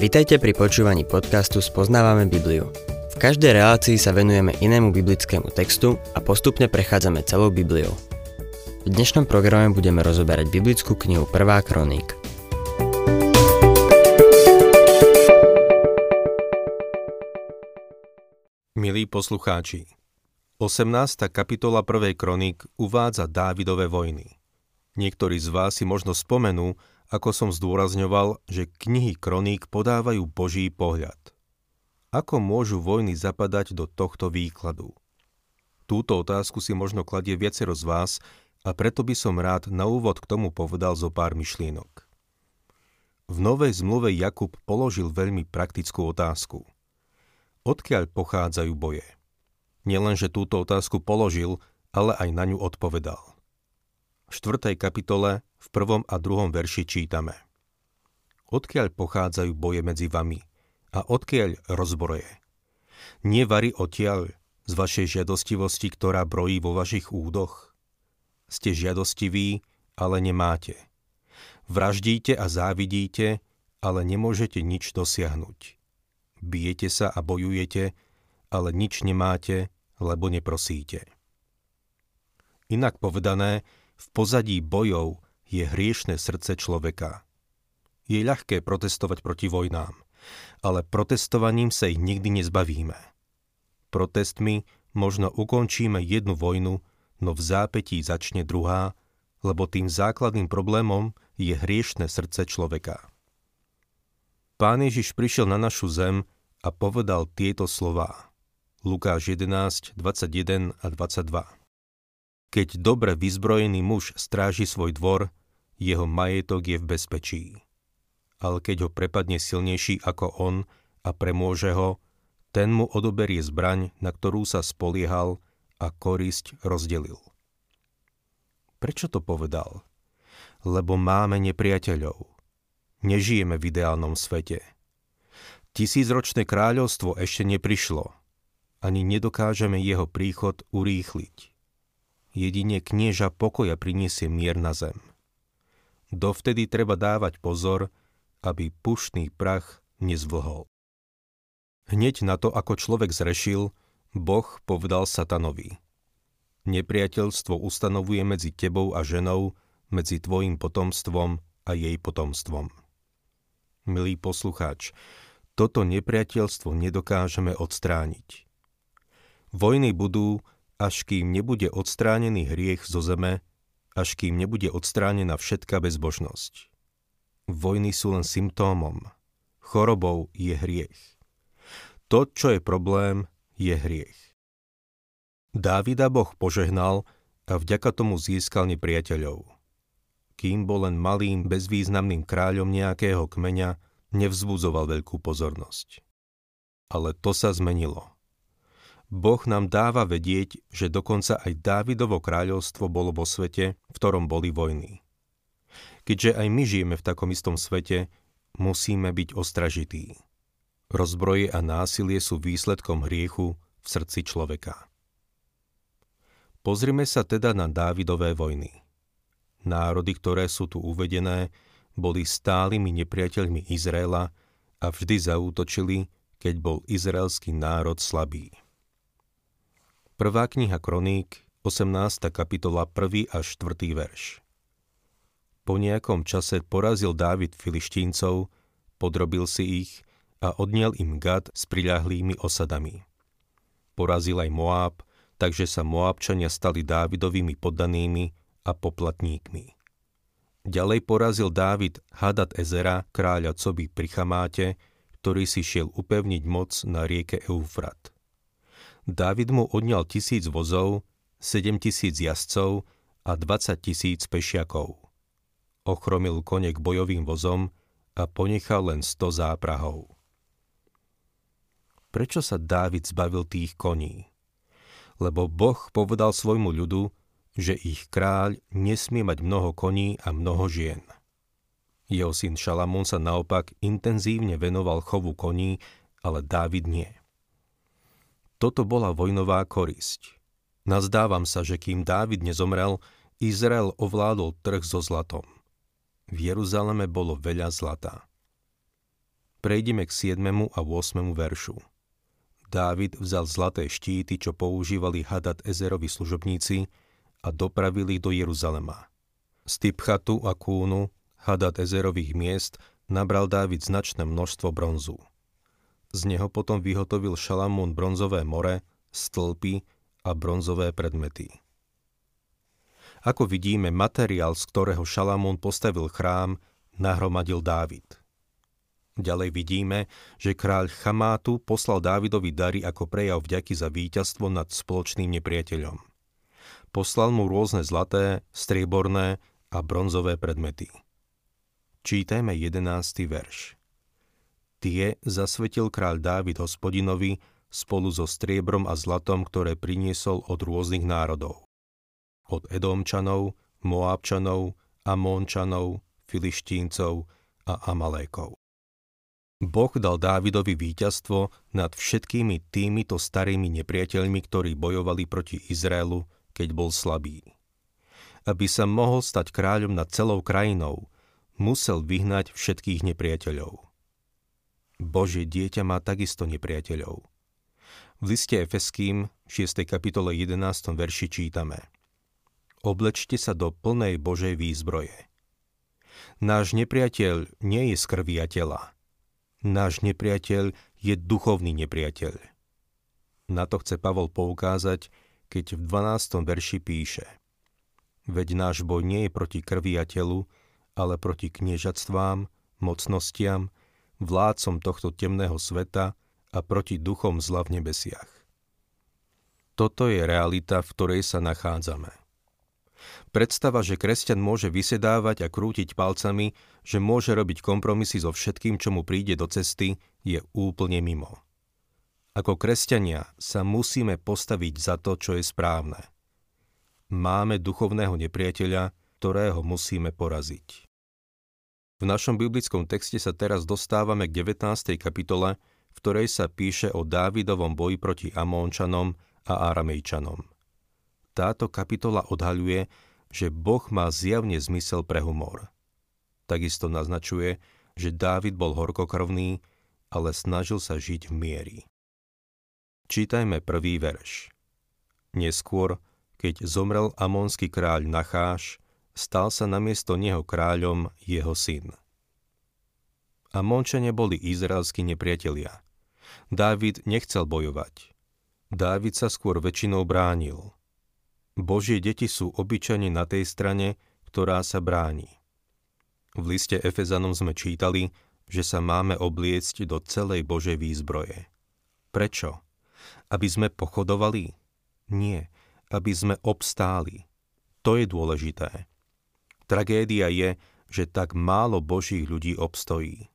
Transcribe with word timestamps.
Vitajte 0.00 0.40
pri 0.40 0.56
počúvaní 0.56 1.04
podcastu 1.04 1.60
Spoznávame 1.60 2.24
Bibliu. 2.24 2.72
V 3.12 3.16
každej 3.20 3.52
relácii 3.52 4.00
sa 4.00 4.16
venujeme 4.16 4.56
inému 4.56 4.96
biblickému 4.96 5.52
textu 5.52 6.00
a 6.16 6.24
postupne 6.24 6.72
prechádzame 6.72 7.20
celou 7.20 7.52
Bibliou. 7.52 7.92
V 8.80 8.96
dnešnom 8.96 9.28
programe 9.28 9.76
budeme 9.76 10.00
rozoberať 10.00 10.48
biblickú 10.48 10.96
knihu 10.96 11.28
1. 11.28 11.68
kroník. 11.68 12.16
Milí 18.80 19.04
poslucháči, 19.04 19.84
18. 20.56 21.28
kapitola 21.28 21.84
1. 21.84 22.16
kroník 22.16 22.64
uvádza 22.80 23.28
Dávidové 23.28 23.84
vojny. 23.84 24.40
Niektorí 24.96 25.36
z 25.36 25.52
vás 25.52 25.76
si 25.76 25.84
možno 25.84 26.16
spomenú, 26.16 26.72
ako 27.10 27.34
som 27.34 27.50
zdôrazňoval, 27.50 28.38
že 28.46 28.70
knihy 28.70 29.18
kroník 29.18 29.66
podávajú 29.66 30.30
Boží 30.30 30.70
pohľad. 30.70 31.18
Ako 32.14 32.38
môžu 32.38 32.78
vojny 32.78 33.18
zapadať 33.18 33.74
do 33.74 33.90
tohto 33.90 34.30
výkladu? 34.30 34.94
Túto 35.90 36.22
otázku 36.22 36.62
si 36.62 36.70
možno 36.70 37.02
kladie 37.02 37.34
viacero 37.34 37.74
z 37.74 37.82
vás 37.82 38.10
a 38.62 38.70
preto 38.70 39.02
by 39.02 39.14
som 39.18 39.42
rád 39.42 39.74
na 39.74 39.90
úvod 39.90 40.22
k 40.22 40.26
tomu 40.30 40.54
povedal 40.54 40.94
zo 40.94 41.10
pár 41.10 41.34
myšlienok. 41.34 42.06
V 43.30 43.36
Novej 43.38 43.78
zmluve 43.78 44.10
Jakub 44.10 44.54
položil 44.66 45.10
veľmi 45.10 45.46
praktickú 45.46 46.10
otázku. 46.10 46.66
Odkiaľ 47.62 48.10
pochádzajú 48.10 48.74
boje? 48.74 49.06
Nielenže 49.86 50.30
túto 50.30 50.62
otázku 50.62 50.98
položil, 50.98 51.62
ale 51.90 52.14
aj 52.18 52.28
na 52.34 52.46
ňu 52.50 52.58
odpovedal. 52.58 53.39
V 54.30 54.38
4. 54.38 54.78
kapitole 54.78 55.42
v 55.58 55.68
prvom 55.74 56.06
a 56.06 56.14
druhom 56.22 56.54
verši 56.54 56.86
čítame 56.86 57.34
Odkiaľ 58.46 58.94
pochádzajú 58.94 59.58
boje 59.58 59.82
medzi 59.82 60.06
vami 60.06 60.38
a 60.94 61.02
odkiaľ 61.02 61.58
rozbroje? 61.66 62.30
Nie 63.26 63.42
odtiaľ 63.74 64.30
z 64.70 64.72
vašej 64.78 65.06
žiadostivosti, 65.18 65.90
ktorá 65.90 66.22
brojí 66.30 66.62
vo 66.62 66.78
vašich 66.78 67.10
údoch? 67.10 67.74
Ste 68.46 68.70
žiadostiví, 68.70 69.66
ale 69.98 70.22
nemáte. 70.22 70.78
Vraždíte 71.66 72.38
a 72.38 72.46
závidíte, 72.46 73.42
ale 73.82 74.06
nemôžete 74.06 74.62
nič 74.62 74.94
dosiahnuť. 74.94 75.74
Bijete 76.38 76.86
sa 76.86 77.10
a 77.10 77.18
bojujete, 77.18 77.98
ale 78.54 78.68
nič 78.70 79.02
nemáte, 79.02 79.74
lebo 79.98 80.30
neprosíte. 80.30 81.02
Inak 82.70 83.02
povedané, 83.02 83.66
v 84.00 84.06
pozadí 84.16 84.64
bojov 84.64 85.20
je 85.44 85.68
hriešne 85.68 86.16
srdce 86.16 86.56
človeka. 86.56 87.28
Je 88.08 88.24
ľahké 88.24 88.64
protestovať 88.64 89.20
proti 89.20 89.52
vojnám, 89.52 89.92
ale 90.64 90.80
protestovaním 90.82 91.68
sa 91.68 91.92
ich 91.92 92.00
nikdy 92.00 92.40
nezbavíme. 92.40 92.96
Protestmi 93.92 94.64
možno 94.96 95.28
ukončíme 95.28 96.00
jednu 96.00 96.32
vojnu, 96.32 96.80
no 97.20 97.30
v 97.36 97.40
zápetí 97.40 98.00
začne 98.00 98.42
druhá, 98.42 98.96
lebo 99.44 99.68
tým 99.68 99.86
základným 99.86 100.48
problémom 100.48 101.12
je 101.36 101.52
hriešne 101.56 102.08
srdce 102.08 102.48
človeka. 102.48 103.04
Pán 104.60 104.84
Ježiš 104.84 105.16
prišiel 105.16 105.48
na 105.48 105.56
našu 105.56 105.88
zem 105.88 106.28
a 106.60 106.68
povedal 106.68 107.24
tieto 107.32 107.64
slová. 107.64 108.28
Lukáš 108.84 109.32
11, 109.32 109.96
21 109.96 110.76
a 110.80 110.86
22. 110.88 111.59
Keď 112.50 112.82
dobre 112.82 113.14
vyzbrojený 113.14 113.78
muž 113.78 114.10
stráži 114.18 114.66
svoj 114.66 114.90
dvor, 114.90 115.30
jeho 115.78 116.04
majetok 116.04 116.66
je 116.66 116.78
v 116.82 116.84
bezpečí. 116.84 117.44
Ale 118.42 118.58
keď 118.58 118.86
ho 118.86 118.90
prepadne 118.90 119.38
silnejší 119.38 120.02
ako 120.02 120.26
on 120.34 120.56
a 121.06 121.14
premôže 121.14 121.70
ho, 121.72 122.02
ten 122.50 122.74
mu 122.74 122.90
odoberie 122.90 123.38
zbraň, 123.38 123.94
na 124.02 124.10
ktorú 124.10 124.42
sa 124.42 124.66
spoliehal 124.66 125.38
a 125.78 125.94
korisť 125.94 126.58
rozdelil. 126.66 127.22
Prečo 128.82 129.06
to 129.06 129.22
povedal? 129.22 129.86
Lebo 130.66 130.98
máme 130.98 131.38
nepriateľov. 131.38 132.26
Nežijeme 133.06 133.56
v 133.56 133.70
ideálnom 133.70 134.18
svete. 134.18 134.60
Tisícročné 135.72 136.42
kráľovstvo 136.44 137.14
ešte 137.14 137.46
neprišlo. 137.46 138.10
Ani 138.82 139.06
nedokážeme 139.06 139.78
jeho 139.78 140.10
príchod 140.10 140.66
urýchliť. 140.74 141.59
Jedine 142.30 142.78
knieža 142.78 143.34
pokoja 143.34 143.74
priniesie 143.74 144.30
mier 144.30 144.54
na 144.54 144.70
zem. 144.70 144.94
Dovtedy 146.14 146.70
treba 146.70 146.94
dávať 146.94 147.42
pozor, 147.42 147.90
aby 148.42 148.70
puštný 148.82 149.30
prach 149.34 149.82
nezvlhol. 149.98 150.66
Hneď 151.90 152.22
na 152.22 152.38
to, 152.38 152.54
ako 152.54 152.78
človek 152.78 153.10
zrešil, 153.10 153.74
Boh 154.14 154.46
povedal 154.62 155.06
satanovi. 155.06 155.78
Nepriateľstvo 156.66 157.58
ustanovuje 157.58 158.22
medzi 158.22 158.50
tebou 158.54 158.94
a 158.94 159.02
ženou, 159.02 159.58
medzi 159.90 160.22
tvojim 160.22 160.54
potomstvom 160.54 161.42
a 161.66 161.70
jej 161.74 161.98
potomstvom. 161.98 162.70
Milý 163.90 164.14
poslucháč, 164.14 164.94
toto 165.58 165.82
nepriateľstvo 165.82 166.70
nedokážeme 166.78 167.58
odstrániť. 167.58 168.46
Vojny 169.50 169.90
budú, 169.90 170.38
až 170.80 171.04
kým 171.04 171.28
nebude 171.28 171.68
odstránený 171.68 172.48
hriech 172.48 172.88
zo 172.88 173.04
zeme 173.04 173.44
až 173.94 174.14
kým 174.14 174.38
nebude 174.38 174.70
odstránená 174.70 175.34
všetká 175.34 175.82
bezbožnosť. 175.82 176.70
Vojny 177.50 177.90
sú 177.90 178.14
len 178.14 178.22
symptómom. 178.22 179.10
Chorobou 179.58 180.30
je 180.34 180.54
hriech. 180.54 181.18
To, 182.10 182.26
čo 182.26 182.58
je 182.58 182.60
problém, 182.62 183.26
je 183.54 183.74
hriech. 183.74 184.18
Dávida 185.54 186.10
Boh 186.10 186.30
požehnal 186.38 187.02
a 187.50 187.58
vďaka 187.58 187.90
tomu 187.90 188.18
získal 188.18 188.70
nepriateľov. 188.70 189.46
Kým 190.38 190.64
bol 190.64 190.86
len 190.86 190.94
malým, 190.94 191.50
bezvýznamným 191.50 192.22
kráľom 192.22 192.70
nejakého 192.70 193.26
kmeňa, 193.26 193.76
nevzbudzoval 194.14 194.90
veľkú 194.98 195.18
pozornosť. 195.18 196.02
Ale 196.90 197.14
to 197.18 197.34
sa 197.34 197.50
zmenilo. 197.50 198.10
Boh 199.10 199.42
nám 199.50 199.66
dáva 199.66 200.06
vedieť, 200.06 200.62
že 200.70 200.86
dokonca 200.86 201.42
aj 201.42 201.58
Dávidovo 201.58 202.22
kráľovstvo 202.22 202.86
bolo 202.86 203.10
vo 203.10 203.26
svete, 203.26 203.74
v 203.74 203.96
ktorom 203.98 204.30
boli 204.30 204.54
vojny. 204.54 205.02
Keďže 206.06 206.38
aj 206.38 206.46
my 206.46 206.62
žijeme 206.62 206.94
v 206.94 207.06
takom 207.06 207.34
istom 207.34 207.58
svete, 207.58 208.06
musíme 208.54 209.10
byť 209.10 209.34
ostražití. 209.34 210.14
Rozbroje 210.90 211.50
a 211.50 211.58
násilie 211.58 212.22
sú 212.22 212.38
výsledkom 212.38 213.06
hriechu 213.06 213.58
v 213.82 213.86
srdci 213.86 214.22
človeka. 214.26 214.90
Pozrime 216.62 217.02
sa 217.02 217.26
teda 217.26 217.50
na 217.50 217.66
Dávidové 217.66 218.34
vojny. 218.34 218.70
Národy, 219.66 220.14
ktoré 220.14 220.46
sú 220.46 220.70
tu 220.70 220.78
uvedené, 220.78 221.50
boli 221.98 222.22
stálymi 222.22 222.94
nepriateľmi 223.02 223.74
Izraela 223.74 224.30
a 224.78 224.86
vždy 224.88 225.16
zaútočili, 225.18 226.06
keď 226.40 226.54
bol 226.62 226.78
izraelský 226.88 227.52
národ 227.52 228.00
slabý. 228.00 228.54
Prvá 230.20 230.44
kniha 230.44 230.76
Kroník, 230.76 231.48
18. 231.64 232.28
kapitola 232.28 232.84
1. 232.84 233.32
až 233.32 233.56
4. 233.56 233.72
verš. 233.96 234.44
Po 235.64 235.80
nejakom 235.80 236.28
čase 236.28 236.60
porazil 236.60 237.16
Dávid 237.16 237.56
filištíncov, 237.56 238.52
podrobil 239.00 239.48
si 239.48 239.80
ich 239.80 240.04
a 240.44 240.52
odniel 240.60 240.92
im 241.00 241.16
Gad 241.16 241.48
s 241.56 241.64
priľahlými 241.64 242.36
osadami. 242.36 243.00
Porazil 243.96 244.44
aj 244.44 244.52
Moáb, 244.52 245.00
takže 245.40 245.64
sa 245.64 245.88
Moábčania 245.88 246.52
stali 246.52 246.84
Dávidovými 246.84 247.56
poddanými 247.56 248.24
a 248.68 248.76
poplatníkmi. 248.76 249.72
Ďalej 250.68 251.00
porazil 251.08 251.48
Dávid 251.48 251.96
Hadad 252.20 252.52
Ezera, 252.60 253.08
kráľa 253.16 253.56
Coby 253.56 253.88
pri 253.88 254.12
Chamáte, 254.12 254.76
ktorý 255.24 255.48
si 255.48 255.64
šiel 255.64 255.88
upevniť 255.96 256.42
moc 256.44 256.76
na 256.84 257.08
rieke 257.08 257.40
Eufrat. 257.48 258.12
Dávid 259.10 259.50
mu 259.50 259.66
odňal 259.66 260.06
tisíc 260.06 260.46
vozov, 260.46 261.02
sedem 261.42 261.82
tisíc 261.82 262.22
jazdcov 262.22 262.86
a 263.26 263.34
20 263.34 263.74
tisíc 263.82 264.30
pešiakov. 264.30 264.96
Ochromil 265.82 266.46
kone 266.46 266.70
k 266.70 266.78
bojovým 266.78 267.26
vozom 267.26 267.74
a 268.14 268.30
ponechal 268.30 268.86
len 268.86 269.02
100 269.02 269.42
záprahov. 269.42 270.06
Prečo 272.10 272.42
sa 272.42 272.58
Dávid 272.58 273.06
zbavil 273.06 273.46
tých 273.46 273.78
koní? 273.78 274.26
Lebo 275.22 275.46
Boh 275.46 275.78
povedal 275.94 276.34
svojmu 276.34 276.74
ľudu, 276.74 277.10
že 277.54 277.74
ich 277.74 278.06
kráľ 278.10 278.58
nesmie 278.70 279.26
mať 279.26 279.42
mnoho 279.42 279.74
koní 279.74 280.18
a 280.22 280.34
mnoho 280.34 280.66
žien. 280.70 281.02
Jeho 282.10 282.34
syn 282.34 282.58
Šalamún 282.58 283.06
sa 283.06 283.22
naopak 283.22 283.70
intenzívne 283.78 284.58
venoval 284.58 284.98
chovu 285.02 285.34
koní, 285.34 285.78
ale 286.26 286.42
Dávid 286.42 286.90
nie. 286.90 287.19
Toto 288.60 288.84
bola 288.84 289.16
vojnová 289.16 289.64
korisť. 289.64 290.36
Nazdávam 290.84 291.48
sa, 291.48 291.64
že 291.64 291.80
kým 291.80 292.04
Dávid 292.04 292.44
nezomrel, 292.44 293.00
Izrael 293.40 293.96
ovládol 293.96 294.52
trh 294.60 294.84
so 294.84 295.00
zlatom. 295.00 295.48
V 296.28 296.52
Jeruzaleme 296.52 297.08
bolo 297.08 297.40
veľa 297.40 297.72
zlata. 297.72 298.28
Prejdeme 299.64 300.04
k 300.04 300.36
7. 300.36 300.44
a 300.76 300.80
8. 300.84 301.32
veršu. 301.32 301.80
Dávid 302.68 303.16
vzal 303.16 303.48
zlaté 303.48 303.88
štíty, 303.88 304.36
čo 304.36 304.52
používali 304.52 305.24
Hadad 305.24 305.64
Ezerovi 305.64 306.06
služobníci 306.06 306.84
a 307.40 307.48
dopravili 307.48 308.20
do 308.20 308.28
Jeruzalema. 308.28 309.08
Z 309.64 309.88
Typchatu 309.88 310.44
a 310.44 310.52
Kúnu, 310.52 311.08
Hadad 311.48 311.80
Ezerových 311.80 312.36
miest, 312.36 312.76
nabral 313.08 313.48
Dávid 313.48 313.80
značné 313.80 314.28
množstvo 314.28 314.68
bronzu. 314.68 315.16
Z 316.10 316.26
neho 316.26 316.50
potom 316.50 316.82
vyhotovil 316.82 317.38
Šalamún 317.38 317.94
bronzové 317.94 318.42
more, 318.42 318.82
stĺpy 319.14 319.82
a 320.26 320.30
bronzové 320.34 320.90
predmety. 320.90 321.50
Ako 323.22 323.44
vidíme, 323.46 323.92
materiál, 323.92 324.56
z 324.56 324.64
ktorého 324.70 325.04
Šalamún 325.04 325.60
postavil 325.60 326.08
chrám, 326.08 326.58
nahromadil 326.96 327.60
Dávid– 327.60 328.04
Ďalej 329.20 329.50
vidíme, 329.52 330.08
že 330.40 330.56
kráľ 330.56 330.88
Chamátu 330.88 331.60
poslal 331.60 332.00
Dávidovi 332.00 332.50
dary 332.54 332.80
ako 332.80 333.10
prejav 333.10 333.44
vďaky 333.44 333.76
za 333.76 333.92
víťazstvo 333.92 334.48
nad 334.48 334.72
spoločným 334.72 335.28
nepriateľom. 335.38 336.00
Poslal 336.90 337.30
mu 337.30 337.46
rôzne 337.46 337.84
zlaté, 337.84 338.42
strieborné 338.50 339.38
a 339.70 339.78
bronzové 339.84 340.40
predmety. 340.40 340.90
Čítajme 342.02 342.56
11. 342.56 343.28
verš. 343.28 343.79
Tie 344.80 345.20
zasvetil 345.20 345.92
kráľ 345.92 346.24
Dávid 346.24 346.56
hospodinovi 346.56 347.36
spolu 347.68 348.08
so 348.08 348.24
striebrom 348.24 348.88
a 348.88 348.96
zlatom, 348.96 349.44
ktoré 349.44 349.76
priniesol 349.76 350.40
od 350.48 350.56
rôznych 350.64 351.04
národov. 351.04 351.68
Od 352.48 352.64
Edomčanov, 352.72 353.54
Moábčanov, 353.84 354.74
Amónčanov, 355.04 356.00
Filištíncov 356.24 357.28
a 357.68 357.92
Amalékov. 357.92 358.56
Boh 359.60 359.92
dal 360.00 360.16
Dávidovi 360.16 360.72
víťazstvo 360.72 361.52
nad 361.76 361.92
všetkými 361.92 362.72
týmito 362.72 363.20
starými 363.20 363.68
nepriateľmi, 363.84 364.40
ktorí 364.48 364.72
bojovali 364.72 365.28
proti 365.28 365.60
Izraelu, 365.68 366.24
keď 366.56 366.68
bol 366.72 366.88
slabý. 366.88 367.44
Aby 368.48 368.64
sa 368.64 368.88
mohol 368.88 369.20
stať 369.20 369.52
kráľom 369.52 369.92
nad 369.92 370.08
celou 370.08 370.40
krajinou, 370.40 371.12
musel 371.60 372.00
vyhnať 372.00 372.56
všetkých 372.56 373.04
nepriateľov. 373.12 373.89
Božie 375.00 375.48
dieťa 375.48 375.80
má 375.80 375.98
takisto 376.04 376.44
nepriateľov. 376.44 377.24
V 378.20 378.24
liste 378.28 378.60
Efeským 378.60 379.32
6. 379.48 379.88
kapitole 379.88 380.36
11. 380.36 380.60
verši 380.92 381.26
čítame 381.32 381.88
Oblečte 382.84 383.40
sa 383.40 383.56
do 383.56 383.72
plnej 383.72 384.20
Božej 384.20 384.60
výzbroje. 384.60 385.16
Náš 386.44 386.76
nepriateľ 386.76 387.48
nie 387.64 387.92
je 387.92 387.96
z 387.96 388.04
krvi 388.04 388.36
a 388.40 388.46
tela, 388.48 388.92
Náš 389.60 390.00
nepriateľ 390.00 390.72
je 390.96 391.14
duchovný 391.20 391.76
nepriateľ. 391.84 392.32
Na 393.52 393.68
to 393.68 393.76
chce 393.84 394.00
Pavol 394.00 394.32
poukázať, 394.32 395.12
keď 395.52 395.76
v 395.76 395.80
12. 395.84 396.48
verši 396.48 396.78
píše 396.80 397.28
Veď 398.24 398.56
náš 398.56 398.80
boj 398.88 399.04
nie 399.04 399.28
je 399.28 399.30
proti 399.32 399.60
krvi 399.60 400.00
a 400.00 400.08
telu, 400.08 400.48
ale 400.96 401.20
proti 401.20 401.52
kniežatstvám, 401.52 402.48
mocnostiam, 402.80 403.68
vládcom 404.20 404.78
tohto 404.84 405.08
temného 405.10 405.56
sveta 405.56 406.14
a 406.50 406.58
proti 406.60 407.00
duchom 407.00 407.40
zla 407.40 407.64
v 407.64 407.80
nebesiach. 407.80 408.28
Toto 409.74 410.12
je 410.12 410.20
realita, 410.28 410.84
v 410.84 410.92
ktorej 410.92 411.22
sa 411.24 411.40
nachádzame. 411.40 412.12
Predstava, 413.32 413.80
že 413.80 413.96
kresťan 413.96 414.36
môže 414.36 414.68
vysedávať 414.68 415.48
a 415.48 415.48
krútiť 415.48 415.96
palcami, 415.96 416.52
že 416.84 417.00
môže 417.00 417.32
robiť 417.32 417.64
kompromisy 417.64 418.20
so 418.20 418.28
všetkým, 418.28 418.76
čo 418.76 418.92
mu 418.92 419.08
príde 419.08 419.40
do 419.40 419.48
cesty, 419.48 419.96
je 420.20 420.44
úplne 420.52 421.00
mimo. 421.00 421.40
Ako 422.36 422.60
kresťania 422.60 423.24
sa 423.40 423.64
musíme 423.64 424.20
postaviť 424.20 424.74
za 424.76 425.00
to, 425.00 425.16
čo 425.16 425.32
je 425.40 425.42
správne. 425.42 425.98
Máme 427.08 427.56
duchovného 427.56 428.20
nepriateľa, 428.20 428.92
ktorého 429.18 429.64
musíme 429.64 430.12
poraziť. 430.12 430.89
V 432.00 432.08
našom 432.08 432.40
biblickom 432.40 432.88
texte 432.88 433.20
sa 433.20 433.36
teraz 433.36 433.68
dostávame 433.68 434.24
k 434.24 434.40
19. 434.40 434.96
kapitole, 434.96 435.60
v 435.92 435.96
ktorej 436.00 436.32
sa 436.32 436.48
píše 436.48 436.88
o 436.88 437.04
Dávidovom 437.04 437.76
boji 437.76 438.00
proti 438.00 438.28
Amónčanom 438.32 439.12
a 439.44 439.68
Aramejčanom. 439.68 440.40
Táto 441.36 441.68
kapitola 441.68 442.24
odhaľuje, 442.24 442.88
že 443.28 443.52
Boh 443.52 443.84
má 443.92 444.08
zjavne 444.08 444.56
zmysel 444.56 445.04
pre 445.04 445.20
humor. 445.20 445.68
Takisto 446.48 446.88
naznačuje, 446.88 447.60
že 448.00 448.16
Dávid 448.16 448.56
bol 448.56 448.72
horkokrvný, 448.72 449.60
ale 450.08 450.32
snažil 450.32 450.80
sa 450.80 450.96
žiť 450.96 451.28
v 451.28 451.32
miery. 451.36 451.78
Čítajme 453.12 453.60
prvý 453.60 454.00
verš. 454.00 454.48
Neskôr, 455.36 456.00
keď 456.40 456.64
zomrel 456.64 457.12
amónsky 457.20 457.68
kráľ 457.68 458.08
Nacháš, 458.08 458.80
stal 459.20 459.52
sa 459.52 459.68
namiesto 459.68 460.16
neho 460.16 460.40
kráľom 460.40 461.12
jeho 461.20 461.52
syn. 461.52 461.92
Amónčania 463.52 464.16
boli 464.16 464.40
izraelskí 464.40 465.04
nepriatelia. 465.04 465.84
Dávid 466.48 467.04
nechcel 467.04 467.44
bojovať. 467.44 468.16
Dávid 468.72 469.12
sa 469.12 469.28
skôr 469.28 469.60
väčšinou 469.60 470.08
bránil– 470.08 470.64
Božie 471.60 472.00
deti 472.00 472.24
sú 472.30 472.50
obyčajne 472.54 473.12
na 473.12 473.28
tej 473.28 473.44
strane, 473.44 474.00
ktorá 474.30 474.64
sa 474.64 474.78
bráni. 474.78 475.28
V 476.38 476.56
liste 476.56 476.78
Efezanom 476.78 477.34
sme 477.36 477.52
čítali, 477.52 478.14
že 478.46 478.62
sa 478.62 478.78
máme 478.78 479.14
obliecť 479.18 479.86
do 479.86 479.98
celej 480.02 480.46
Božej 480.46 480.78
výzbroje. 480.78 481.46
Prečo? 482.10 482.62
Aby 483.30 483.46
sme 483.46 483.66
pochodovali? 483.70 484.50
Nie, 485.10 485.50
aby 485.90 486.12
sme 486.14 486.34
obstáli. 486.42 487.26
To 487.82 487.98
je 487.98 488.06
dôležité. 488.06 488.89
Tragédia 489.70 490.26
je, 490.26 490.58
že 490.90 491.06
tak 491.06 491.38
málo 491.38 491.78
Božích 491.78 492.26
ľudí 492.26 492.58
obstojí. 492.58 493.30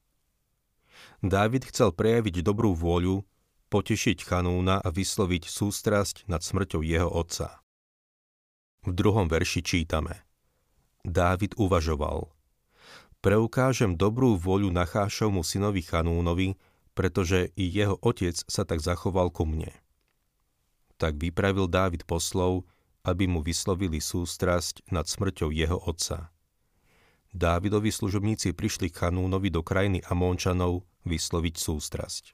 Dávid 1.24 1.64
chcel 1.72 1.96
prejaviť 1.96 2.44
dobrú 2.44 2.76
vôľu, 2.76 3.24
potešiť 3.72 4.28
Chanúna 4.28 4.84
a 4.84 4.92
vysloviť 4.92 5.48
sústrasť 5.48 6.28
nad 6.28 6.44
smrťou 6.44 6.84
jeho 6.84 7.08
otca. 7.08 7.64
V 8.84 8.92
druhom 8.92 9.32
verši 9.32 9.64
čítame. 9.64 10.28
Dávid 11.08 11.56
uvažoval. 11.56 12.28
Preukážem 13.24 13.96
dobrú 13.96 14.36
voľu 14.36 14.76
Nachášovmu 14.76 15.40
synovi 15.40 15.88
Chanúnovi, 15.88 16.60
pretože 16.92 17.56
i 17.56 17.64
jeho 17.64 17.96
otec 18.04 18.36
sa 18.46 18.68
tak 18.68 18.84
zachoval 18.84 19.32
ku 19.32 19.48
mne. 19.48 19.72
Tak 21.00 21.16
vypravil 21.16 21.72
Dávid 21.72 22.04
poslov, 22.04 22.68
aby 23.06 23.30
mu 23.30 23.40
vyslovili 23.46 24.02
sústrasť 24.02 24.90
nad 24.90 25.06
smrťou 25.06 25.54
jeho 25.54 25.80
otca. 25.80 26.35
Dávidovi 27.36 27.92
služobníci 27.92 28.56
prišli 28.56 28.88
k 28.88 29.04
Chanúnovi 29.04 29.52
do 29.52 29.60
krajiny 29.60 30.00
Amónčanov 30.08 30.88
vysloviť 31.04 31.56
sústrasť. 31.60 32.32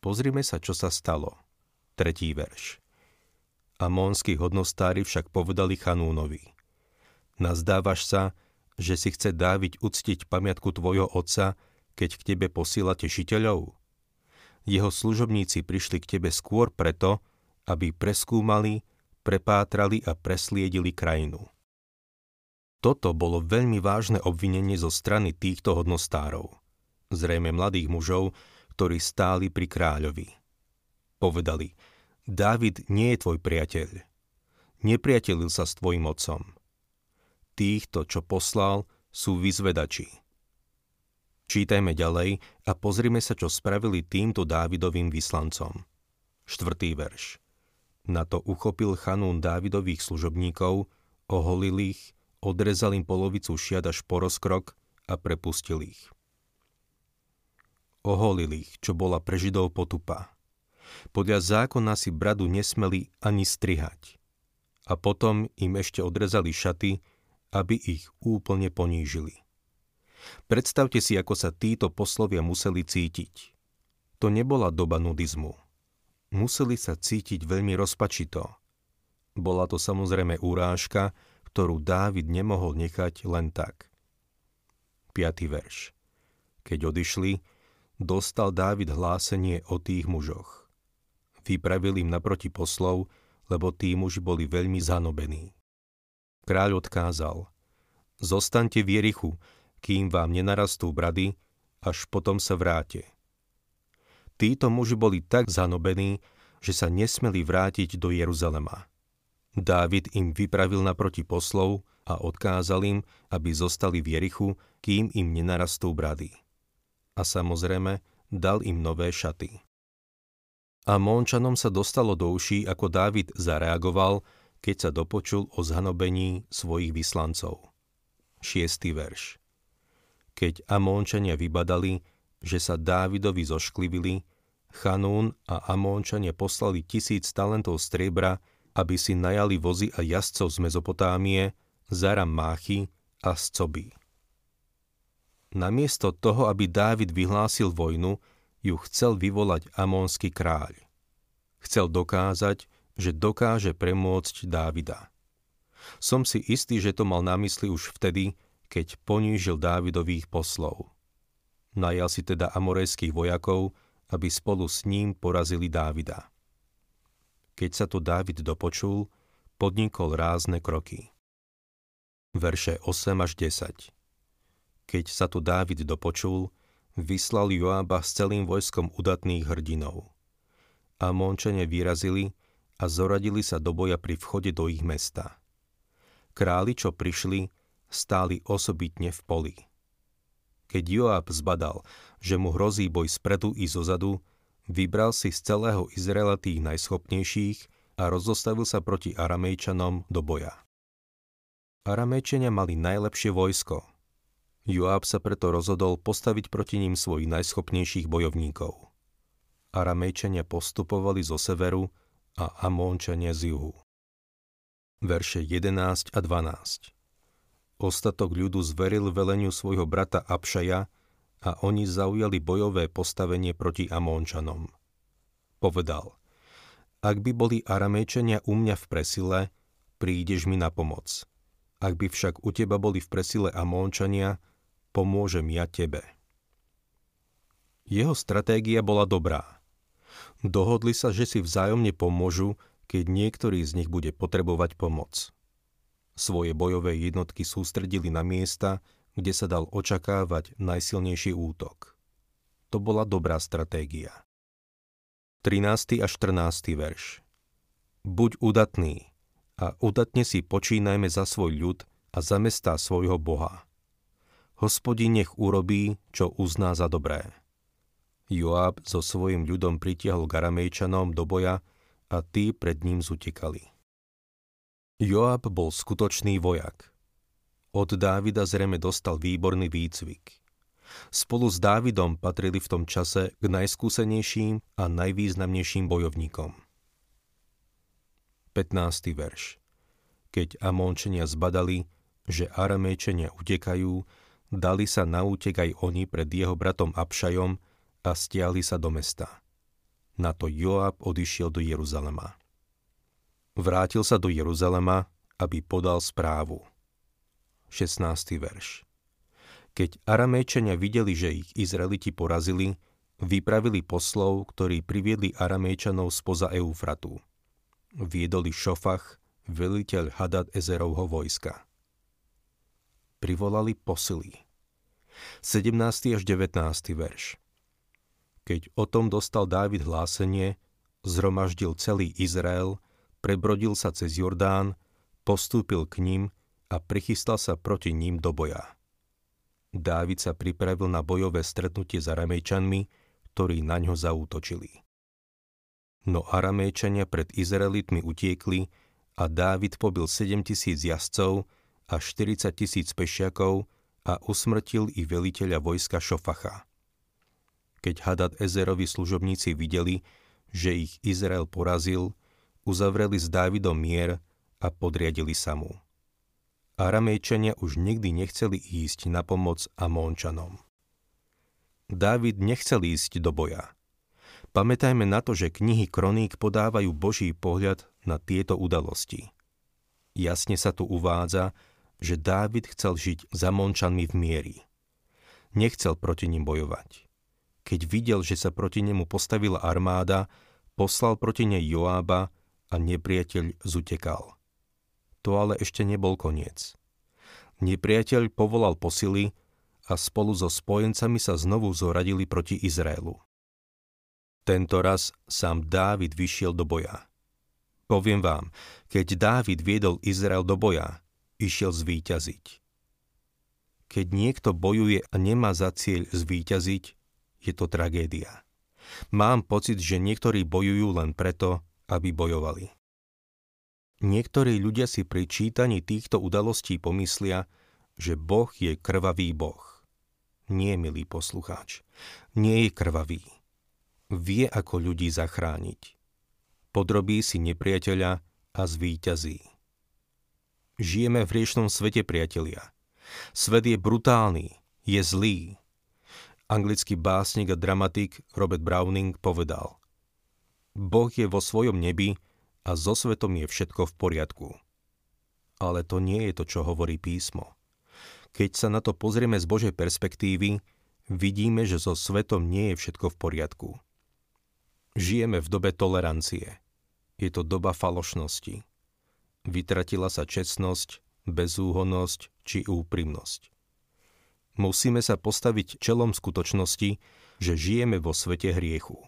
Pozrime 0.00 0.40
sa, 0.40 0.56
čo 0.56 0.72
sa 0.72 0.88
stalo. 0.88 1.36
Tretí 1.92 2.32
verš. 2.32 2.80
Amónsky 3.76 4.40
hodnostári 4.40 5.04
však 5.04 5.28
povedali 5.28 5.76
Chanúnovi. 5.76 6.40
Nazdávaš 7.36 8.08
sa, 8.08 8.22
že 8.80 8.96
si 8.96 9.12
chce 9.12 9.36
Dáviť 9.36 9.84
uctiť 9.84 10.32
pamiatku 10.32 10.72
tvojho 10.72 11.12
otca, 11.12 11.52
keď 12.00 12.16
k 12.16 12.22
tebe 12.32 12.48
posiela 12.48 12.96
tešiteľov? 12.96 13.76
Jeho 14.64 14.88
služobníci 14.88 15.68
prišli 15.68 16.00
k 16.00 16.16
tebe 16.16 16.32
skôr 16.32 16.72
preto, 16.72 17.20
aby 17.68 17.92
preskúmali, 17.92 18.80
prepátrali 19.20 20.00
a 20.08 20.16
presliedili 20.16 20.96
krajinu. 20.96 21.44
Toto 22.80 23.12
bolo 23.12 23.44
veľmi 23.44 23.76
vážne 23.80 24.18
obvinenie 24.24 24.76
zo 24.80 24.88
strany 24.88 25.36
týchto 25.36 25.76
hodnostárov, 25.76 26.48
zrejme 27.12 27.52
mladých 27.52 27.92
mužov, 27.92 28.32
ktorí 28.76 28.96
stáli 28.96 29.52
pri 29.52 29.68
kráľovi. 29.68 30.28
Povedali– 31.20 31.68
Dávid 32.30 32.86
nie 32.86 33.18
je 33.18 33.26
tvoj 33.26 33.42
priateľ. 33.42 34.06
Nepriatelil 34.86 35.50
sa 35.50 35.66
s 35.66 35.74
tvojim 35.74 36.06
otcom. 36.06 36.54
Týchto, 37.58 38.06
čo 38.06 38.22
poslal, 38.22 38.86
sú 39.10 39.42
vyzvedači. 39.42 40.06
Čítajme 41.50 41.90
ďalej 41.98 42.38
a 42.70 42.72
pozrime 42.78 43.18
sa, 43.18 43.34
čo 43.34 43.50
spravili 43.50 44.06
týmto 44.06 44.46
Dávidovým 44.46 45.10
vyslancom. 45.10 45.82
Štvrtý 46.46 46.94
verš. 46.94 47.42
Na 48.06 48.22
to 48.22 48.38
uchopil 48.46 48.94
Chanún 48.94 49.42
Dávidových 49.42 49.98
služobníkov, 49.98 50.86
oholil 51.26 51.82
ich, 51.82 52.14
odrezal 52.40 52.96
im 52.96 53.04
polovicu 53.04 53.56
šiat 53.56 53.88
až 53.88 54.04
po 54.04 54.20
rozkrok 54.20 54.76
a 55.08 55.16
prepustil 55.20 55.84
ich. 55.84 56.08
Oholil 58.00 58.64
ich, 58.64 58.80
čo 58.80 58.96
bola 58.96 59.20
pre 59.20 59.36
Židov 59.36 59.76
potupa. 59.76 60.32
Podľa 61.12 61.38
zákona 61.40 61.94
si 61.94 62.10
bradu 62.10 62.48
nesmeli 62.48 63.12
ani 63.20 63.44
strihať. 63.44 64.16
A 64.88 64.96
potom 64.98 65.52
im 65.60 65.78
ešte 65.78 66.02
odrezali 66.02 66.50
šaty, 66.50 66.98
aby 67.54 67.76
ich 67.78 68.08
úplne 68.24 68.72
ponížili. 68.72 69.44
Predstavte 70.48 70.98
si, 70.98 71.16
ako 71.16 71.34
sa 71.36 71.50
títo 71.54 71.88
poslovia 71.92 72.42
museli 72.42 72.82
cítiť. 72.84 73.54
To 74.20 74.28
nebola 74.28 74.68
doba 74.68 75.00
nudizmu. 75.00 75.56
Museli 76.30 76.76
sa 76.76 76.94
cítiť 76.94 77.42
veľmi 77.42 77.74
rozpačito. 77.74 78.44
Bola 79.34 79.64
to 79.70 79.80
samozrejme 79.80 80.38
úrážka, 80.42 81.16
ktorú 81.50 81.82
Dávid 81.82 82.30
nemohol 82.30 82.78
nechať 82.78 83.26
len 83.26 83.50
tak. 83.50 83.90
5. 85.12 85.50
verš. 85.50 85.90
Keď 86.62 86.78
odišli, 86.94 87.42
dostal 87.98 88.54
Dávid 88.54 88.94
hlásenie 88.94 89.66
o 89.66 89.82
tých 89.82 90.06
mužoch. 90.06 90.70
Vypravil 91.42 91.98
im 91.98 92.08
naproti 92.14 92.46
poslov, 92.46 93.10
lebo 93.50 93.74
tí 93.74 93.98
muži 93.98 94.22
boli 94.22 94.46
veľmi 94.46 94.78
zanobení. 94.78 95.50
Kráľ 96.46 96.78
odkázal, 96.78 97.50
zostaňte 98.22 98.86
v 98.86 99.02
Jerichu, 99.02 99.30
kým 99.82 100.12
vám 100.12 100.30
nenarastú 100.30 100.94
brady, 100.94 101.34
až 101.80 102.06
potom 102.06 102.38
sa 102.38 102.54
vráte. 102.54 103.08
Títo 104.36 104.70
muži 104.70 104.94
boli 104.94 105.24
tak 105.24 105.50
zanobení, 105.50 106.20
že 106.60 106.76
sa 106.76 106.92
nesmeli 106.92 107.40
vrátiť 107.40 107.96
do 107.96 108.12
Jeruzalema. 108.12 108.89
Dávid 109.56 110.14
im 110.14 110.30
vypravil 110.30 110.82
naproti 110.82 111.26
poslov 111.26 111.82
a 112.06 112.18
odkázal 112.22 112.80
im, 112.86 112.98
aby 113.34 113.50
zostali 113.50 113.98
v 113.98 114.18
Jerichu, 114.18 114.48
kým 114.82 115.10
im 115.14 115.34
nenarastú 115.34 115.90
brady 115.94 116.30
a 117.20 117.22
samozrejme 117.22 118.00
dal 118.32 118.64
im 118.64 118.80
nové 118.80 119.12
šaty. 119.12 119.60
A 120.88 120.96
Mončanom 120.96 121.60
sa 121.60 121.68
dostalo 121.68 122.16
do 122.16 122.32
uší, 122.32 122.64
ako 122.64 122.88
Dávid 122.88 123.28
zareagoval, 123.36 124.24
keď 124.64 124.76
sa 124.88 124.90
dopočul 124.90 125.52
o 125.52 125.60
zhanobení 125.60 126.48
svojich 126.48 126.96
vyslancov. 126.96 127.68
6. 128.40 128.96
verš 128.96 129.36
Keď 130.32 130.64
Amónčania 130.72 131.36
vybadali, 131.36 132.00
že 132.40 132.56
sa 132.56 132.80
Dávidovi 132.80 133.44
zošklivili, 133.44 134.24
Chanún 134.72 135.36
a 135.44 135.60
Amónčania 135.68 136.32
poslali 136.32 136.80
tisíc 136.80 137.28
talentov 137.36 137.76
striebra, 137.76 138.40
aby 138.74 138.94
si 138.94 139.18
najali 139.18 139.58
vozy 139.58 139.90
a 139.94 140.04
jazdcov 140.04 140.48
z 140.50 140.58
Mezopotámie, 140.62 141.54
Zaram 141.90 142.30
Máchy 142.30 142.86
a 143.26 143.34
z 143.34 143.44
Coby. 143.50 143.90
Namiesto 145.50 146.14
toho, 146.14 146.46
aby 146.46 146.70
Dávid 146.70 147.10
vyhlásil 147.10 147.74
vojnu, 147.74 148.22
ju 148.62 148.76
chcel 148.86 149.18
vyvolať 149.18 149.66
amónsky 149.74 150.30
kráľ. 150.30 150.78
Chcel 151.58 151.90
dokázať, 151.90 152.70
že 152.94 153.10
dokáže 153.10 153.74
premôcť 153.74 154.46
Dávida. 154.46 155.10
Som 155.98 156.28
si 156.28 156.44
istý, 156.44 156.78
že 156.78 156.92
to 156.92 157.08
mal 157.08 157.24
na 157.24 157.40
mysli 157.40 157.72
už 157.72 157.96
vtedy, 157.96 158.36
keď 158.70 159.00
ponížil 159.02 159.58
Dávidových 159.58 160.30
poslov. 160.30 160.92
Najal 161.74 162.08
si 162.12 162.22
teda 162.22 162.52
amorejských 162.54 163.10
vojakov, 163.10 163.74
aby 164.10 164.28
spolu 164.30 164.66
s 164.70 164.86
ním 164.86 165.16
porazili 165.16 165.66
Dávida. 165.66 166.30
Keď 167.60 167.70
sa 167.76 167.84
to 167.84 168.00
Dávid 168.00 168.40
dopočul, 168.40 169.12
podnikol 169.60 170.16
rázne 170.16 170.64
kroky. 170.64 171.12
Verše 172.32 172.80
8 172.80 173.20
až 173.20 173.36
10 173.36 174.00
keď 174.90 175.06
sa 175.06 175.30
tu 175.30 175.38
Dávid 175.38 175.86
dopočul, 175.86 176.50
vyslal 176.98 177.54
Joába 177.54 178.02
s 178.02 178.10
celým 178.10 178.42
vojskom 178.42 178.90
udatných 178.98 179.46
hrdinov. 179.46 180.10
A 180.98 181.14
Mončania 181.14 181.62
vyrazili 181.62 182.34
a 182.74 182.90
zoradili 182.90 183.46
sa 183.46 183.62
do 183.62 183.70
boja 183.70 184.02
pri 184.02 184.18
vchode 184.18 184.50
do 184.50 184.66
ich 184.66 184.82
mesta. 184.82 185.38
Králi, 186.34 186.74
čo 186.74 186.90
prišli, 186.90 187.46
stáli 187.86 188.42
osobitne 188.42 189.14
v 189.14 189.20
poli. 189.22 189.54
Keď 190.66 190.84
Joab 190.90 191.30
zbadal, 191.30 191.86
že 192.18 192.34
mu 192.34 192.50
hrozí 192.50 192.90
boj 192.90 193.06
spredu 193.06 193.54
i 193.54 193.70
zozadu, 193.70 194.18
vybral 194.68 195.14
si 195.14 195.32
z 195.32 195.40
celého 195.40 195.86
Izraela 195.94 196.36
tých 196.36 196.60
najschopnejších 196.60 197.58
a 197.96 198.08
rozostavil 198.10 198.64
sa 198.64 198.84
proti 198.84 199.16
Aramejčanom 199.16 200.08
do 200.10 200.20
boja. 200.20 200.56
Aramejčania 201.88 202.52
mali 202.52 202.76
najlepšie 202.76 203.32
vojsko, 203.32 203.90
Joab 204.68 205.08
sa 205.08 205.18
preto 205.18 205.48
rozhodol 205.50 205.96
postaviť 205.96 206.52
proti 206.52 206.76
ním 206.76 206.92
svojich 206.92 207.26
najschopnejších 207.26 208.06
bojovníkov. 208.06 208.92
Aramejčania 209.72 210.44
postupovali 210.44 211.24
zo 211.24 211.40
severu 211.40 211.88
a 212.36 212.52
Amónčania 212.66 213.32
z 213.32 213.54
juhu. 213.54 213.72
Verše 215.00 215.40
11 215.40 216.12
a 216.12 216.18
12 216.20 216.92
Ostatok 217.80 218.36
ľudu 218.36 218.60
zveril 218.60 219.08
veleniu 219.08 219.48
svojho 219.48 219.88
brata 219.88 220.20
Abšaja 220.20 220.92
a 221.40 221.56
oni 221.64 221.88
zaujali 221.88 222.36
bojové 222.40 222.92
postavenie 222.92 223.56
proti 223.56 223.88
Amónčanom. 223.88 224.68
Povedal, 225.60 226.20
ak 227.00 227.16
by 227.24 227.32
boli 227.32 227.58
Aramejčania 227.64 228.44
u 228.44 228.52
mňa 228.52 228.76
v 228.76 228.84
presile, 228.88 229.38
prídeš 229.96 230.44
mi 230.44 230.60
na 230.60 230.68
pomoc. 230.68 231.24
Ak 231.80 231.96
by 231.96 232.12
však 232.12 232.44
u 232.44 232.52
teba 232.52 232.76
boli 232.76 233.00
v 233.00 233.08
presile 233.08 233.48
Amónčania, 233.48 234.36
pomôžem 234.92 235.48
ja 235.48 235.64
tebe. 235.64 236.04
Jeho 237.88 238.12
stratégia 238.12 238.84
bola 238.84 239.08
dobrá. 239.08 239.64
Dohodli 240.44 240.92
sa, 240.92 241.08
že 241.08 241.24
si 241.24 241.40
vzájomne 241.40 241.96
pomôžu, 241.96 242.60
keď 242.84 243.08
niektorý 243.08 243.64
z 243.64 243.80
nich 243.80 243.88
bude 243.88 244.12
potrebovať 244.12 244.76
pomoc. 244.76 245.32
Svoje 246.20 246.52
bojové 246.52 247.00
jednotky 247.00 247.48
sústredili 247.48 248.12
na 248.12 248.20
miesta, 248.20 248.84
kde 249.14 249.32
sa 249.34 249.46
dal 249.50 249.66
očakávať 249.70 250.54
najsilnejší 250.60 251.34
útok. 251.34 251.96
To 252.70 252.78
bola 252.78 253.02
dobrá 253.08 253.40
stratégia. 253.42 254.12
13. 255.42 256.04
a 256.04 256.06
14. 256.06 256.76
verš 256.76 257.24
Buď 258.06 258.38
udatný 258.44 259.08
a 259.56 259.74
udatne 259.80 260.22
si 260.22 260.44
počínajme 260.44 261.08
za 261.08 261.24
svoj 261.24 261.52
ľud 261.56 261.78
a 262.12 262.18
za 262.20 262.36
mestá 262.36 262.76
svojho 262.76 263.16
Boha 263.16 263.70
hospodin 264.60 265.16
nech 265.16 265.32
urobí, 265.40 265.96
čo 266.12 266.36
uzná 266.36 266.76
za 266.76 266.86
dobré. 266.92 267.32
Joab 268.28 268.84
so 268.84 269.00
svojim 269.00 269.48
ľudom 269.48 269.80
pritiahol 269.80 270.28
Garamejčanom 270.28 271.16
do 271.16 271.24
boja 271.26 271.64
a 272.12 272.16
tí 272.22 272.52
pred 272.54 272.84
ním 272.84 273.00
zutekali. 273.02 273.72
Joab 275.00 275.48
bol 275.48 275.72
skutočný 275.72 276.38
vojak. 276.38 276.89
Od 277.70 277.90
Dávida 277.94 278.42
zrejme 278.46 278.82
dostal 278.82 279.18
výborný 279.18 279.70
výcvik. 279.70 280.42
Spolu 281.14 281.46
s 281.46 281.62
Dávidom 281.62 282.18
patrili 282.18 282.58
v 282.58 282.66
tom 282.66 282.82
čase 282.82 283.30
k 283.38 283.44
najskúsenejším 283.46 284.58
a 284.74 284.84
najvýznamnejším 284.90 285.86
bojovníkom. 285.86 286.50
15. 288.58 289.14
verš 289.14 289.62
Keď 290.34 290.58
Amónčania 290.58 291.30
zbadali, 291.30 291.86
že 292.26 292.50
Aramejčania 292.50 293.30
utekajú, 293.38 294.02
Dali 294.50 294.82
sa 294.90 295.06
na 295.06 295.22
útek 295.22 295.62
aj 295.62 295.78
oni 295.78 296.10
pred 296.10 296.26
jeho 296.26 296.58
bratom 296.58 296.90
Abšajom 296.98 297.54
a 298.02 298.10
stiahli 298.10 298.66
sa 298.66 298.82
do 298.82 298.90
mesta. 298.90 299.30
Na 300.18 300.34
to 300.34 300.50
Joab 300.50 300.98
odišiel 300.98 301.54
do 301.54 301.62
Jeruzalema. 301.62 302.34
Vrátil 303.54 304.02
sa 304.02 304.18
do 304.18 304.26
Jeruzalema, 304.26 305.06
aby 305.38 305.62
podal 305.62 306.02
správu. 306.02 306.66
16. 307.70 308.36
verš 308.36 308.84
Keď 309.72 310.02
Aramejčania 310.04 310.76
videli, 310.76 311.16
že 311.16 311.30
ich 311.32 311.48
Izraeliti 311.56 312.12
porazili, 312.12 312.76
vypravili 313.22 313.80
poslov, 313.80 314.52
ktorí 314.52 314.82
priviedli 314.84 315.32
Aramejčanov 315.38 316.12
spoza 316.12 316.50
Eufratu. 316.52 317.22
Viedoli 317.96 318.52
Šofach, 318.52 319.16
veliteľ 319.48 320.20
Hadad 320.20 320.50
Ezerovho 320.52 321.08
vojska 321.08 321.70
privolali 323.20 323.76
posily. 323.76 324.32
17. 325.44 326.16
až 326.16 326.22
19. 326.24 326.56
verš 326.96 327.36
Keď 328.48 328.72
o 328.72 328.88
tom 328.88 329.12
dostal 329.12 329.44
Dávid 329.44 329.84
hlásenie, 329.84 330.56
zhromaždil 331.04 331.76
celý 331.76 332.16
Izrael, 332.16 332.80
prebrodil 333.20 333.76
sa 333.76 333.92
cez 333.92 334.16
Jordán, 334.16 334.80
postúpil 335.28 335.84
k 335.84 336.00
ním 336.00 336.22
a 336.70 336.78
prichystal 336.78 337.36
sa 337.36 337.58
proti 337.58 337.90
ním 337.90 338.22
do 338.22 338.30
boja. 338.30 338.78
Dávid 339.74 340.22
sa 340.22 340.34
pripravil 340.34 340.90
na 340.90 341.02
bojové 341.02 341.42
stretnutie 341.42 341.98
s 341.98 342.06
Aramejčanmi, 342.10 342.86
ktorí 343.34 343.62
na 343.62 343.78
ňo 343.78 343.94
zaútočili. 343.94 344.82
No 346.06 346.26
Aramejčania 346.26 347.06
pred 347.06 347.30
Izraelitmi 347.34 348.02
utiekli 348.02 348.70
a 349.20 349.28
Dávid 349.28 349.76
pobil 349.76 350.08
7000 350.08 350.80
jazdcov, 350.80 351.46
a 351.90 351.98
40 351.98 352.54
tisíc 352.54 352.94
pešiakov 352.94 353.66
a 354.06 354.16
usmrtil 354.30 354.88
i 354.94 355.02
veliteľa 355.02 355.58
vojska 355.58 355.98
Šofacha. 355.98 356.64
Keď 357.82 357.96
Hadad 358.06 358.32
Ezerovi 358.38 358.86
služobníci 358.86 359.58
videli, 359.58 360.06
že 360.54 360.86
ich 360.86 361.02
Izrael 361.02 361.50
porazil, 361.50 362.14
uzavreli 362.62 363.18
s 363.18 363.26
Dávidom 363.26 363.74
mier 363.74 364.22
a 364.62 364.70
podriadili 364.70 365.34
sa 365.34 365.58
mu. 365.58 365.74
Aramejčania 366.80 367.52
už 367.60 367.76
nikdy 367.76 368.08
nechceli 368.08 368.56
ísť 368.56 369.12
na 369.12 369.20
pomoc 369.20 369.68
Amónčanom. 369.76 370.56
Dávid 371.92 372.40
nechcel 372.40 372.80
ísť 372.80 373.20
do 373.20 373.36
boja. 373.36 373.76
Pamätajme 374.56 375.04
na 375.04 375.20
to, 375.20 375.36
že 375.36 375.52
knihy 375.52 375.84
kroník 375.84 376.40
podávajú 376.40 376.96
Boží 376.96 377.36
pohľad 377.36 377.84
na 378.08 378.16
tieto 378.16 378.56
udalosti. 378.56 379.28
Jasne 380.16 380.56
sa 380.56 380.72
tu 380.72 380.88
uvádza, 380.88 381.52
že 382.00 382.16
Dávid 382.16 382.72
chcel 382.72 382.96
žiť 382.96 383.28
za 383.28 383.52
Mončanmi 383.52 384.08
v 384.08 384.14
miery. 384.16 384.56
Nechcel 385.52 386.00
proti 386.00 386.32
ním 386.32 386.48
bojovať. 386.48 387.04
Keď 387.68 387.80
videl, 387.84 388.24
že 388.24 388.40
sa 388.40 388.48
proti 388.48 388.80
nemu 388.80 389.04
postavila 389.04 389.60
armáda, 389.60 390.32
poslal 390.80 391.20
proti 391.20 391.44
nej 391.44 391.60
Joába 391.60 392.32
a 392.72 392.74
nepriateľ 392.80 393.60
zutekal. 393.68 394.39
To 395.26 395.36
ale 395.36 395.60
ešte 395.60 395.84
nebol 395.84 396.16
koniec. 396.16 396.76
Nepriateľ 397.60 398.32
povolal 398.32 398.72
posily 398.76 399.36
a 399.90 399.98
spolu 399.98 400.32
so 400.32 400.48
spojencami 400.48 401.20
sa 401.20 401.36
znovu 401.36 401.68
zoradili 401.76 402.24
proti 402.24 402.56
Izraelu. 402.56 403.20
Tento 404.48 404.80
raz 404.80 405.12
sám 405.28 405.68
Dávid 405.68 406.16
vyšiel 406.16 406.56
do 406.56 406.64
boja. 406.64 407.04
Poviem 407.84 408.24
vám, 408.24 408.48
keď 408.88 409.18
Dávid 409.18 409.60
viedol 409.60 410.00
Izrael 410.00 410.46
do 410.46 410.56
boja, 410.56 411.04
išiel 411.36 411.74
zvíťaziť. 411.74 412.62
Keď 413.90 414.06
niekto 414.14 414.54
bojuje 414.54 415.02
a 415.02 415.14
nemá 415.18 415.50
za 415.52 415.74
cieľ 415.74 416.06
zvíťaziť, 416.08 416.84
je 417.42 417.52
to 417.52 417.66
tragédia. 417.66 418.46
Mám 419.10 419.44
pocit, 419.44 419.82
že 419.82 419.98
niektorí 419.98 420.46
bojujú 420.46 420.96
len 420.96 421.12
preto, 421.12 421.66
aby 421.90 422.14
bojovali. 422.14 422.79
Niektorí 424.00 424.56
ľudia 424.60 424.88
si 424.88 425.04
pri 425.04 425.28
čítaní 425.28 425.84
týchto 425.84 426.16
udalostí 426.16 426.80
pomyslia, 426.80 427.44
že 428.00 428.16
Boh 428.16 428.48
je 428.56 428.76
krvavý 428.80 429.36
Boh. 429.36 429.60
Nie, 430.48 430.80
milý 430.80 431.04
poslucháč, 431.04 431.84
nie 432.32 432.66
je 432.66 432.70
krvavý 432.72 433.22
vie 434.10 434.50
ako 434.50 434.90
ľudí 434.90 435.06
zachrániť. 435.06 435.94
Podrobí 436.74 437.22
si 437.22 437.38
nepriateľa 437.38 438.18
a 438.50 438.62
zvíťazí. 438.66 439.38
Žijeme 440.82 441.22
v 441.22 441.30
riešnom 441.30 441.70
svete, 441.70 442.02
priatelia. 442.02 442.74
Svet 443.30 443.66
je 443.66 443.78
brutálny, 443.78 444.58
je 444.86 445.00
zlý. 445.02 445.38
Anglický 446.50 446.98
básnik 446.98 447.54
a 447.54 447.56
dramatik 447.58 448.26
Robert 448.34 448.62
Browning 448.62 449.14
povedal 449.22 449.78
Boh 450.74 451.10
je 451.10 451.26
vo 451.30 451.38
svojom 451.38 451.78
nebi 451.78 452.18
a 452.64 452.76
so 452.76 452.92
svetom 452.92 453.36
je 453.40 453.46
všetko 453.48 453.88
v 453.88 453.96
poriadku. 453.96 454.48
Ale 455.60 455.84
to 455.84 456.00
nie 456.00 456.28
je 456.28 456.32
to, 456.40 456.44
čo 456.48 456.60
hovorí 456.64 456.96
písmo. 456.96 457.56
Keď 458.32 458.50
sa 458.56 458.68
na 458.70 458.80
to 458.80 458.94
pozrieme 458.94 459.36
z 459.36 459.46
Božej 459.48 459.72
perspektívy, 459.74 460.62
vidíme, 461.10 461.66
že 461.66 461.82
so 461.82 461.98
svetom 461.98 462.46
nie 462.46 462.72
je 462.72 462.80
všetko 462.80 463.12
v 463.12 463.16
poriadku. 463.18 463.68
Žijeme 464.94 465.38
v 465.42 465.48
dobe 465.50 465.70
tolerancie. 465.74 466.58
Je 467.20 467.28
to 467.28 467.44
doba 467.44 467.74
falošnosti. 467.76 468.64
Vytratila 469.44 470.08
sa 470.08 470.24
čestnosť, 470.24 471.02
bezúhonnosť 471.28 472.20
či 472.44 472.64
úprimnosť. 472.64 473.52
Musíme 474.60 475.00
sa 475.00 475.16
postaviť 475.16 475.80
čelom 475.80 476.12
skutočnosti, 476.12 477.00
že 477.40 477.52
žijeme 477.56 477.96
vo 477.96 478.12
svete 478.12 478.52
hriechu. 478.52 479.00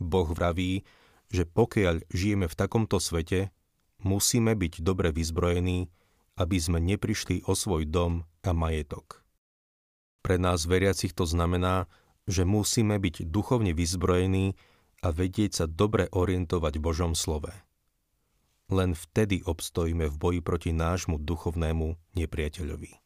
Boh 0.00 0.28
vraví, 0.28 0.84
že 1.30 1.48
pokiaľ 1.48 2.06
žijeme 2.10 2.46
v 2.46 2.58
takomto 2.58 3.02
svete, 3.02 3.50
musíme 4.02 4.54
byť 4.54 4.82
dobre 4.82 5.10
vyzbrojení, 5.10 5.90
aby 6.36 6.56
sme 6.60 6.78
neprišli 6.78 7.48
o 7.48 7.56
svoj 7.56 7.88
dom 7.88 8.28
a 8.44 8.50
majetok. 8.52 9.24
Pre 10.20 10.36
nás 10.36 10.66
veriacich 10.66 11.14
to 11.14 11.24
znamená, 11.24 11.86
že 12.26 12.42
musíme 12.42 12.98
byť 12.98 13.30
duchovne 13.30 13.70
vyzbrojení 13.70 14.58
a 15.06 15.08
vedieť 15.14 15.62
sa 15.62 15.66
dobre 15.70 16.10
orientovať 16.10 16.72
v 16.78 16.84
Božom 16.84 17.12
slove. 17.14 17.54
Len 18.66 18.98
vtedy 18.98 19.46
obstojíme 19.46 20.10
v 20.10 20.16
boji 20.18 20.40
proti 20.42 20.74
nášmu 20.74 21.22
duchovnému 21.22 22.18
nepriateľovi. 22.18 23.05